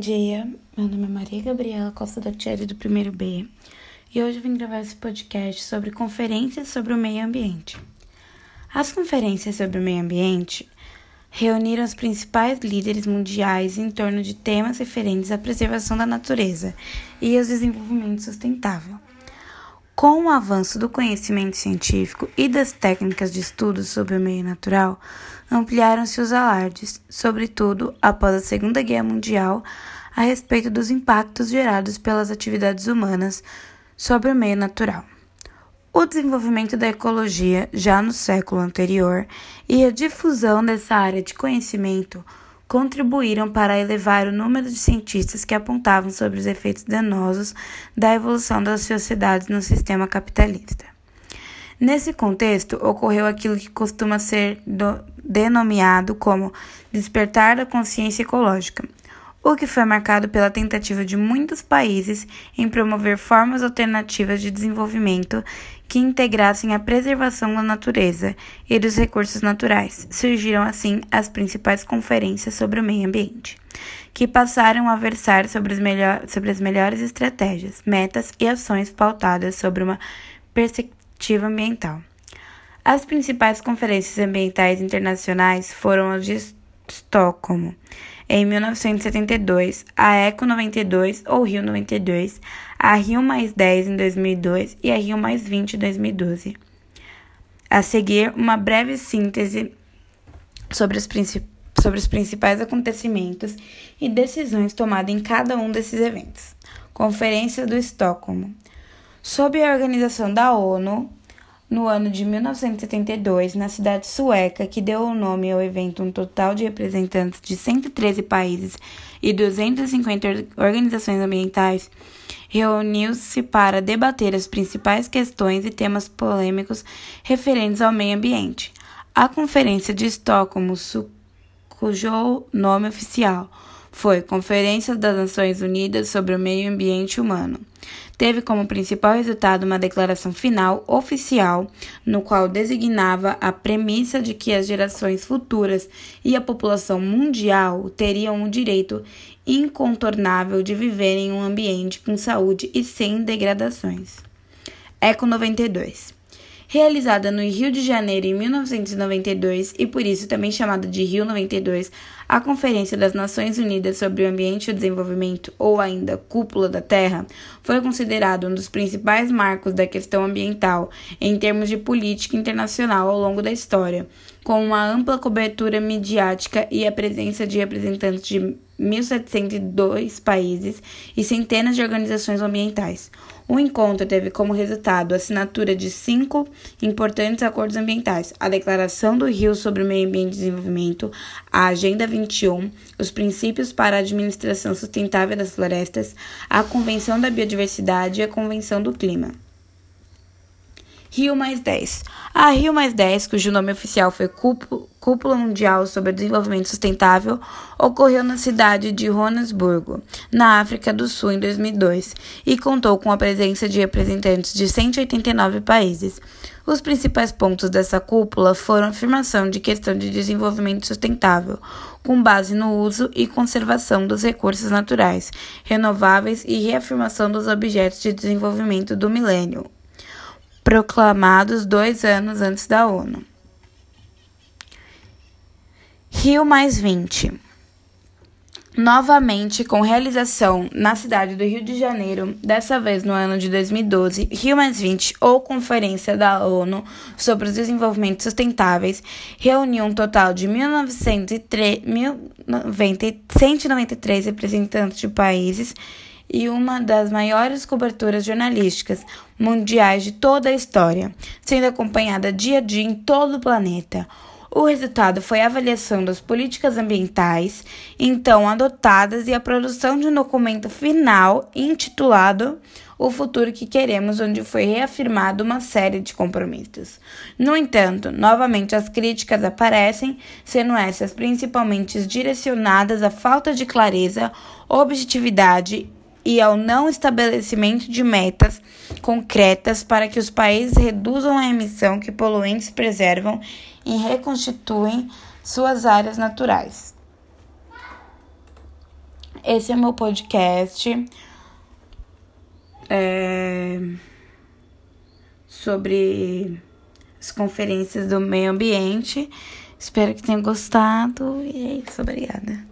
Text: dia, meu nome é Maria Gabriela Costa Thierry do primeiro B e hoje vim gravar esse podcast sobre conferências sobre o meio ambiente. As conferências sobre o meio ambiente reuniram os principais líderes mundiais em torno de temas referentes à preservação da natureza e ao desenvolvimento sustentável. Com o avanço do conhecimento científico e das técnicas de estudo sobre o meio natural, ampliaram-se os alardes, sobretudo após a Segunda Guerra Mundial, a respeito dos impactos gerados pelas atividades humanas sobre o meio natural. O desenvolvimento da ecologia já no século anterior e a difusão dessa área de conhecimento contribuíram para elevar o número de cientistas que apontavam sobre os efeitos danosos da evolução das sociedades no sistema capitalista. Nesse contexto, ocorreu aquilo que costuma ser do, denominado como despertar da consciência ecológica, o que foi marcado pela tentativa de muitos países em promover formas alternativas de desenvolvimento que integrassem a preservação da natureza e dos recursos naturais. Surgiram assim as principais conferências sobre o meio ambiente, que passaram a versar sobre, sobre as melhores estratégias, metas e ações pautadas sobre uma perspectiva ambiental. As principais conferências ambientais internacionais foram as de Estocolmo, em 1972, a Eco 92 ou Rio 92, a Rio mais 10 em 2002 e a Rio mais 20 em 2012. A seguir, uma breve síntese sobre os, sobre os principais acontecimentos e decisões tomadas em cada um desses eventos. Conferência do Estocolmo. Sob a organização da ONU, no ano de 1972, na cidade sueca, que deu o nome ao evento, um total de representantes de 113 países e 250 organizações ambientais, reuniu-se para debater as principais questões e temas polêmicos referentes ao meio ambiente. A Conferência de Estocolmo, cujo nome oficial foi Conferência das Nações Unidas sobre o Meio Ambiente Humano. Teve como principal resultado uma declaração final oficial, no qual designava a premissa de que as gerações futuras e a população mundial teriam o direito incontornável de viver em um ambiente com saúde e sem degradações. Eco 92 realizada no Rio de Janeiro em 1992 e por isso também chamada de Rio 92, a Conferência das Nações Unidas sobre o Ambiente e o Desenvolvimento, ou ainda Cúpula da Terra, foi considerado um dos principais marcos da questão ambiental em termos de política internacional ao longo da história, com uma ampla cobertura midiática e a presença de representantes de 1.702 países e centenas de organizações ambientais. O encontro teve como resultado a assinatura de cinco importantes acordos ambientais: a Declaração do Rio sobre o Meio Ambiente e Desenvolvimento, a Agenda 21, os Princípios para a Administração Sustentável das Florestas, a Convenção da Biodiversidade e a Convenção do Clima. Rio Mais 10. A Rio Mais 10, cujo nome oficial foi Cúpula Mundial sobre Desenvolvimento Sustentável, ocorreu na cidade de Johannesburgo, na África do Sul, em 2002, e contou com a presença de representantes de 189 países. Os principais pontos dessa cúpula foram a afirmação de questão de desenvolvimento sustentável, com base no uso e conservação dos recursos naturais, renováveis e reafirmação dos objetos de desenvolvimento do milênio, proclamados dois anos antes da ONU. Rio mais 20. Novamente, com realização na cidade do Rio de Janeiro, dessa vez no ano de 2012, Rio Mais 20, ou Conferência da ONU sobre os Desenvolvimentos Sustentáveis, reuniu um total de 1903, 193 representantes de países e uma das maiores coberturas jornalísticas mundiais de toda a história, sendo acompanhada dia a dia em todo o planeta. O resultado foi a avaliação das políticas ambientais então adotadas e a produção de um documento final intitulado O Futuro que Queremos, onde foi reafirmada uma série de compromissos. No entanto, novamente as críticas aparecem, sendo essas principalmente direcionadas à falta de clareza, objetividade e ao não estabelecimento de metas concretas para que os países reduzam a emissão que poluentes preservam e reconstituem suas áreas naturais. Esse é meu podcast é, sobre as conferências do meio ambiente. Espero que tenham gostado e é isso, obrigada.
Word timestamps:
dia, 0.00 0.50
meu 0.74 0.88
nome 0.88 1.04
é 1.04 1.08
Maria 1.08 1.42
Gabriela 1.42 1.92
Costa 1.92 2.32
Thierry 2.32 2.64
do 2.64 2.74
primeiro 2.74 3.12
B 3.12 3.46
e 4.14 4.22
hoje 4.22 4.40
vim 4.40 4.56
gravar 4.56 4.80
esse 4.80 4.96
podcast 4.96 5.62
sobre 5.62 5.90
conferências 5.90 6.68
sobre 6.68 6.94
o 6.94 6.96
meio 6.96 7.22
ambiente. 7.22 7.76
As 8.72 8.90
conferências 8.90 9.56
sobre 9.56 9.78
o 9.78 9.82
meio 9.82 10.00
ambiente 10.00 10.66
reuniram 11.30 11.84
os 11.84 11.92
principais 11.92 12.60
líderes 12.60 13.06
mundiais 13.06 13.76
em 13.76 13.90
torno 13.90 14.22
de 14.22 14.32
temas 14.32 14.78
referentes 14.78 15.30
à 15.30 15.36
preservação 15.36 15.98
da 15.98 16.06
natureza 16.06 16.74
e 17.20 17.36
ao 17.36 17.44
desenvolvimento 17.44 18.22
sustentável. 18.22 18.98
Com 20.00 20.24
o 20.24 20.30
avanço 20.30 20.78
do 20.78 20.88
conhecimento 20.88 21.58
científico 21.58 22.26
e 22.34 22.48
das 22.48 22.72
técnicas 22.72 23.30
de 23.30 23.40
estudo 23.40 23.84
sobre 23.84 24.16
o 24.16 24.18
meio 24.18 24.42
natural, 24.42 24.98
ampliaram-se 25.52 26.22
os 26.22 26.32
alardes, 26.32 27.02
sobretudo 27.06 27.94
após 28.00 28.34
a 28.34 28.40
Segunda 28.40 28.80
Guerra 28.80 29.02
Mundial, 29.02 29.62
a 30.16 30.22
respeito 30.22 30.70
dos 30.70 30.90
impactos 30.90 31.50
gerados 31.50 31.98
pelas 31.98 32.30
atividades 32.30 32.86
humanas 32.86 33.44
sobre 33.94 34.30
o 34.30 34.34
meio 34.34 34.56
natural. 34.56 35.04
O 35.92 36.06
desenvolvimento 36.06 36.78
da 36.78 36.88
ecologia 36.88 37.68
já 37.70 38.00
no 38.00 38.14
século 38.14 38.62
anterior 38.62 39.26
e 39.68 39.84
a 39.84 39.90
difusão 39.90 40.64
dessa 40.64 40.94
área 40.94 41.22
de 41.22 41.34
conhecimento 41.34 42.24
contribuíram 42.70 43.50
para 43.50 43.76
elevar 43.76 44.28
o 44.28 44.32
número 44.32 44.70
de 44.70 44.76
cientistas 44.76 45.44
que 45.44 45.56
apontavam 45.56 46.08
sobre 46.08 46.38
os 46.38 46.46
efeitos 46.46 46.84
danosos 46.84 47.52
da 47.96 48.14
evolução 48.14 48.62
das 48.62 48.82
sociedades 48.82 49.48
no 49.48 49.60
sistema 49.60 50.06
capitalista. 50.06 50.84
Nesse 51.80 52.12
contexto, 52.12 52.76
ocorreu 52.76 53.26
aquilo 53.26 53.56
que 53.56 53.68
costuma 53.68 54.20
ser 54.20 54.62
do, 54.64 55.00
denominado 55.20 56.14
como 56.14 56.52
despertar 56.92 57.56
da 57.56 57.66
consciência 57.66 58.22
ecológica, 58.22 58.88
o 59.42 59.56
que 59.56 59.66
foi 59.66 59.84
marcado 59.84 60.28
pela 60.28 60.50
tentativa 60.50 61.04
de 61.04 61.16
muitos 61.16 61.62
países 61.62 62.26
em 62.56 62.68
promover 62.68 63.16
formas 63.16 63.62
alternativas 63.62 64.40
de 64.40 64.50
desenvolvimento 64.50 65.42
que 65.88 65.98
integrassem 65.98 66.74
a 66.74 66.78
preservação 66.78 67.54
da 67.54 67.62
natureza 67.62 68.36
e 68.68 68.78
dos 68.78 68.96
recursos 68.96 69.42
naturais. 69.42 70.06
Surgiram 70.10 70.62
assim 70.62 71.00
as 71.10 71.28
principais 71.28 71.82
conferências 71.82 72.54
sobre 72.54 72.78
o 72.78 72.82
meio 72.82 73.08
ambiente, 73.08 73.56
que 74.12 74.28
passaram 74.28 74.88
a 74.88 74.94
versar 74.94 75.48
sobre, 75.48 75.74
sobre 76.28 76.50
as 76.50 76.60
melhores 76.60 77.00
estratégias, 77.00 77.82
metas 77.84 78.32
e 78.38 78.46
ações 78.46 78.90
pautadas 78.90 79.56
sobre 79.56 79.82
uma 79.82 79.98
perspectiva 80.52 81.46
ambiental. 81.46 82.00
As 82.84 83.04
principais 83.04 83.60
conferências 83.60 84.18
ambientais 84.18 84.80
internacionais 84.80 85.72
foram 85.72 86.10
as 86.12 86.24
de 86.24 86.60
Estocolmo, 86.90 87.74
em 88.32 88.46
1972, 88.46 89.84
a 89.96 90.14
Eco 90.14 90.46
92 90.46 91.24
ou 91.26 91.42
Rio 91.42 91.64
92, 91.64 92.40
a 92.78 92.94
Rio 92.94 93.20
mais 93.20 93.52
10 93.52 93.88
em 93.88 93.96
2002 93.96 94.76
e 94.80 94.92
a 94.92 94.96
Rio 94.96 95.18
mais 95.18 95.42
20 95.42 95.74
em 95.74 95.78
2012. 95.80 96.56
A 97.68 97.82
seguir, 97.82 98.32
uma 98.36 98.56
breve 98.56 98.96
síntese 98.96 99.72
sobre 100.70 100.96
os, 100.96 101.08
sobre 101.82 101.98
os 101.98 102.06
principais 102.06 102.60
acontecimentos 102.60 103.56
e 104.00 104.08
decisões 104.08 104.72
tomadas 104.74 105.12
em 105.12 105.18
cada 105.18 105.56
um 105.56 105.72
desses 105.72 106.00
eventos. 106.00 106.54
Conferência 106.94 107.66
do 107.66 107.76
Estocolmo. 107.76 108.54
Sob 109.20 109.60
a 109.60 109.72
organização 109.72 110.32
da 110.32 110.52
ONU, 110.52 111.10
no 111.70 111.86
ano 111.86 112.10
de 112.10 112.24
1972, 112.24 113.54
na 113.54 113.68
cidade 113.68 114.04
sueca, 114.04 114.66
que 114.66 114.82
deu 114.82 115.02
o 115.02 115.14
nome 115.14 115.52
ao 115.52 115.62
evento, 115.62 116.02
um 116.02 116.10
total 116.10 116.52
de 116.52 116.64
representantes 116.64 117.40
de 117.40 117.56
113 117.56 118.22
países 118.22 118.76
e 119.22 119.32
250 119.32 120.46
organizações 120.56 121.20
ambientais, 121.20 121.88
reuniu-se 122.48 123.40
para 123.44 123.80
debater 123.80 124.34
as 124.34 124.48
principais 124.48 125.06
questões 125.06 125.64
e 125.64 125.70
temas 125.70 126.08
polêmicos 126.08 126.84
referentes 127.22 127.80
ao 127.80 127.92
meio 127.92 128.16
ambiente. 128.16 128.72
A 129.14 129.28
Conferência 129.28 129.94
de 129.94 130.06
Estocolmo, 130.06 130.74
cujo 131.68 132.44
nome 132.52 132.88
oficial 132.88 133.48
foi 133.92 134.22
Conferência 134.22 134.94
das 134.94 135.16
Nações 135.16 135.60
Unidas 135.60 136.08
sobre 136.08 136.34
o 136.34 136.38
Meio 136.38 136.70
Ambiente 136.70 137.20
Humano. 137.20 137.60
Teve 138.16 138.42
como 138.42 138.66
principal 138.66 139.14
resultado 139.14 139.64
uma 139.64 139.78
declaração 139.78 140.32
final 140.32 140.84
oficial, 140.86 141.66
no 142.04 142.20
qual 142.20 142.48
designava 142.48 143.38
a 143.40 143.50
premissa 143.50 144.20
de 144.20 144.34
que 144.34 144.52
as 144.52 144.66
gerações 144.66 145.24
futuras 145.24 145.88
e 146.22 146.36
a 146.36 146.40
população 146.40 147.00
mundial 147.00 147.88
teriam 147.88 148.42
o 148.44 148.50
direito 148.50 149.02
incontornável 149.46 150.62
de 150.62 150.74
viver 150.74 151.16
em 151.16 151.32
um 151.32 151.40
ambiente 151.40 152.00
com 152.00 152.16
saúde 152.16 152.70
e 152.74 152.84
sem 152.84 153.22
degradações. 153.22 154.18
Eco 155.00 155.24
92 155.24 156.20
realizada 156.72 157.32
no 157.32 157.42
Rio 157.42 157.72
de 157.72 157.82
Janeiro 157.82 158.28
em 158.28 158.34
1992 158.34 159.74
e 159.76 159.88
por 159.88 160.06
isso 160.06 160.28
também 160.28 160.52
chamada 160.52 160.86
de 160.86 161.02
Rio 161.02 161.24
92, 161.24 161.90
a 162.30 162.40
Conferência 162.40 162.96
das 162.96 163.12
Nações 163.12 163.58
Unidas 163.58 163.96
sobre 163.96 164.22
o 164.22 164.28
Ambiente 164.28 164.68
e 164.68 164.70
o 164.70 164.74
Desenvolvimento, 164.74 165.52
ou 165.58 165.80
ainda 165.80 166.16
Cúpula 166.16 166.68
da 166.68 166.80
Terra, 166.80 167.26
foi 167.60 167.80
considerado 167.80 168.46
um 168.46 168.54
dos 168.54 168.68
principais 168.68 169.32
marcos 169.32 169.72
da 169.72 169.84
questão 169.84 170.24
ambiental 170.24 170.90
em 171.20 171.36
termos 171.36 171.68
de 171.68 171.76
política 171.76 172.36
internacional 172.36 173.10
ao 173.10 173.18
longo 173.18 173.42
da 173.42 173.50
história, 173.50 174.06
com 174.44 174.64
uma 174.64 174.80
ampla 174.80 175.18
cobertura 175.18 175.80
midiática 175.80 176.68
e 176.70 176.86
a 176.86 176.92
presença 176.92 177.44
de 177.44 177.58
representantes 177.58 178.22
de 178.22 178.56
1.702 178.80 180.22
países 180.22 180.82
e 181.16 181.22
centenas 181.22 181.76
de 181.76 181.82
organizações 181.82 182.40
ambientais. 182.40 183.10
O 183.46 183.58
encontro 183.58 184.06
teve 184.06 184.30
como 184.30 184.52
resultado 184.52 185.12
a 185.12 185.16
assinatura 185.16 185.74
de 185.74 185.90
cinco 185.90 186.46
importantes 186.80 187.42
acordos 187.42 187.76
ambientais: 187.76 188.32
a 188.38 188.48
Declaração 188.48 189.18
do 189.18 189.26
Rio 189.26 189.56
sobre 189.56 189.82
o 189.82 189.86
Meio 189.86 190.08
Ambiente 190.08 190.34
e 190.34 190.38
Desenvolvimento, 190.38 191.10
a 191.50 191.66
Agenda 191.66 192.06
21, 192.20 192.70
os 192.98 193.10
Princípios 193.10 193.72
para 193.72 193.96
a 193.96 194.00
Administração 194.00 194.74
Sustentável 194.74 195.36
das 195.36 195.54
Florestas, 195.54 196.14
a 196.48 196.62
Convenção 196.62 197.20
da 197.20 197.30
Biodiversidade 197.30 198.20
e 198.20 198.24
a 198.24 198.28
Convenção 198.28 198.82
do 198.82 198.92
Clima. 198.92 199.32
Rio 201.12 201.34
Mais 201.34 201.58
10. 201.58 202.04
A 202.32 202.50
Rio 202.50 202.72
Mais 202.72 202.94
10, 202.94 203.26
cujo 203.26 203.50
nome 203.50 203.72
oficial 203.72 204.12
foi 204.12 204.28
Cúpula 204.28 205.34
Mundial 205.34 205.84
sobre 205.84 206.12
Desenvolvimento 206.12 206.68
Sustentável, 206.68 207.40
ocorreu 207.76 208.22
na 208.22 208.36
cidade 208.36 208.92
de 208.92 209.06
Johannesburgo, 209.06 210.00
na 210.32 210.60
África 210.60 210.92
do 210.92 211.08
Sul, 211.08 211.32
em 211.32 211.40
2002, 211.40 212.14
e 212.46 212.56
contou 212.56 212.96
com 212.96 213.10
a 213.10 213.16
presença 213.16 213.68
de 213.68 213.80
representantes 213.80 214.54
de 214.54 214.68
189 214.68 215.62
países. 215.62 216.20
Os 216.64 216.80
principais 216.80 217.32
pontos 217.32 217.68
dessa 217.68 217.98
cúpula 217.98 218.54
foram 218.54 218.86
a 218.86 218.90
afirmação 218.90 219.50
de 219.50 219.58
questão 219.58 219.98
de 219.98 220.10
desenvolvimento 220.10 220.86
sustentável, 220.86 221.58
com 222.06 222.22
base 222.22 222.54
no 222.54 222.76
uso 222.76 223.10
e 223.16 223.26
conservação 223.26 224.06
dos 224.06 224.22
recursos 224.22 224.70
naturais, 224.70 225.32
renováveis 225.64 226.44
e 226.46 226.60
reafirmação 226.60 227.28
dos 227.28 227.48
objetos 227.48 228.00
de 228.00 228.12
desenvolvimento 228.12 228.94
do 228.94 229.10
milênio, 229.10 229.66
proclamados 230.62 231.64
dois 231.66 232.04
anos 232.04 232.40
antes 232.40 232.66
da 232.66 232.86
ONU. 232.86 233.24
Rio 236.10 236.44
mais 236.44 236.78
20. 236.78 237.32
Novamente, 238.76 239.64
com 239.64 239.80
realização 239.80 240.68
na 240.72 240.94
cidade 240.94 241.34
do 241.34 241.42
Rio 241.42 241.62
de 241.62 241.76
Janeiro, 241.76 242.36
dessa 242.42 242.78
vez 242.78 243.02
no 243.02 243.12
ano 243.12 243.36
de 243.36 243.48
2012, 243.48 244.28
Rio 244.30 244.56
Mais 244.56 244.80
20, 244.80 245.14
ou 245.20 245.40
Conferência 245.40 246.16
da 246.16 246.46
ONU 246.46 246.84
sobre 247.16 247.48
os 247.48 247.54
Desenvolvimentos 247.54 248.22
Sustentáveis, 248.22 249.02
reuniu 249.38 249.84
um 249.84 249.92
total 249.92 250.32
de 250.32 250.46
1903, 250.46 251.82
193 253.36 254.26
representantes 254.26 255.00
de 255.00 255.08
países 255.08 255.74
e 256.32 256.48
uma 256.48 256.80
das 256.80 257.10
maiores 257.10 257.66
coberturas 257.66 258.24
jornalísticas 258.24 259.04
mundiais 259.38 260.04
de 260.04 260.12
toda 260.12 260.48
a 260.48 260.54
história, 260.54 261.12
sendo 261.42 261.66
acompanhada 261.66 262.32
dia 262.32 262.58
a 262.58 262.60
dia 262.60 262.82
em 262.82 262.94
todo 262.94 263.36
o 263.36 263.40
planeta. 263.40 264.06
O 264.52 264.64
resultado 264.64 265.22
foi 265.22 265.40
a 265.40 265.46
avaliação 265.46 266.04
das 266.04 266.20
políticas 266.20 266.76
ambientais 266.76 267.64
então 267.96 268.48
adotadas 268.48 269.28
e 269.28 269.34
a 269.34 269.38
produção 269.38 269.98
de 269.98 270.08
um 270.08 270.14
documento 270.14 270.68
final 270.68 271.48
intitulado 271.54 272.58
O 272.98 273.12
Futuro 273.12 273.52
que 273.52 273.64
Queremos, 273.64 274.18
onde 274.18 274.42
foi 274.42 274.64
reafirmada 274.64 275.44
uma 275.44 275.60
série 275.60 276.00
de 276.00 276.14
compromissos. 276.14 276.98
No 277.38 277.56
entanto, 277.56 278.10
novamente 278.10 278.74
as 278.74 278.88
críticas 278.88 279.44
aparecem, 279.44 280.18
sendo 280.44 280.74
essas 280.74 281.12
principalmente 281.12 282.04
direcionadas 282.04 283.04
à 283.04 283.10
falta 283.10 283.54
de 283.54 283.64
clareza, 283.64 284.32
objetividade 284.68 285.88
e 286.24 286.40
ao 286.40 286.56
não 286.56 286.88
estabelecimento 286.88 287.90
de 287.90 288.02
metas 288.02 288.60
concretas 289.00 289.82
para 289.82 290.08
que 290.08 290.18
os 290.18 290.30
países 290.30 290.76
reduzam 290.76 291.36
a 291.38 291.46
emissão 291.46 291.98
que 291.98 292.12
poluentes 292.12 292.70
preservam 292.70 293.40
e 293.84 293.96
reconstituem 293.96 295.08
suas 295.42 295.86
áreas 295.86 296.18
naturais. 296.18 296.94
Esse 299.42 299.72
é 299.72 299.76
meu 299.76 299.94
podcast 299.94 301.06
é, 302.90 303.80
sobre 305.46 306.60
as 307.18 307.32
conferências 307.32 308.08
do 308.08 308.20
meio 308.20 308.50
ambiente. 308.50 309.30
Espero 309.78 310.14
que 310.14 310.22
tenham 310.22 310.42
gostado 310.42 311.42
e 311.42 311.66
é 311.66 311.90
isso, 311.90 312.02
obrigada. 312.02 312.69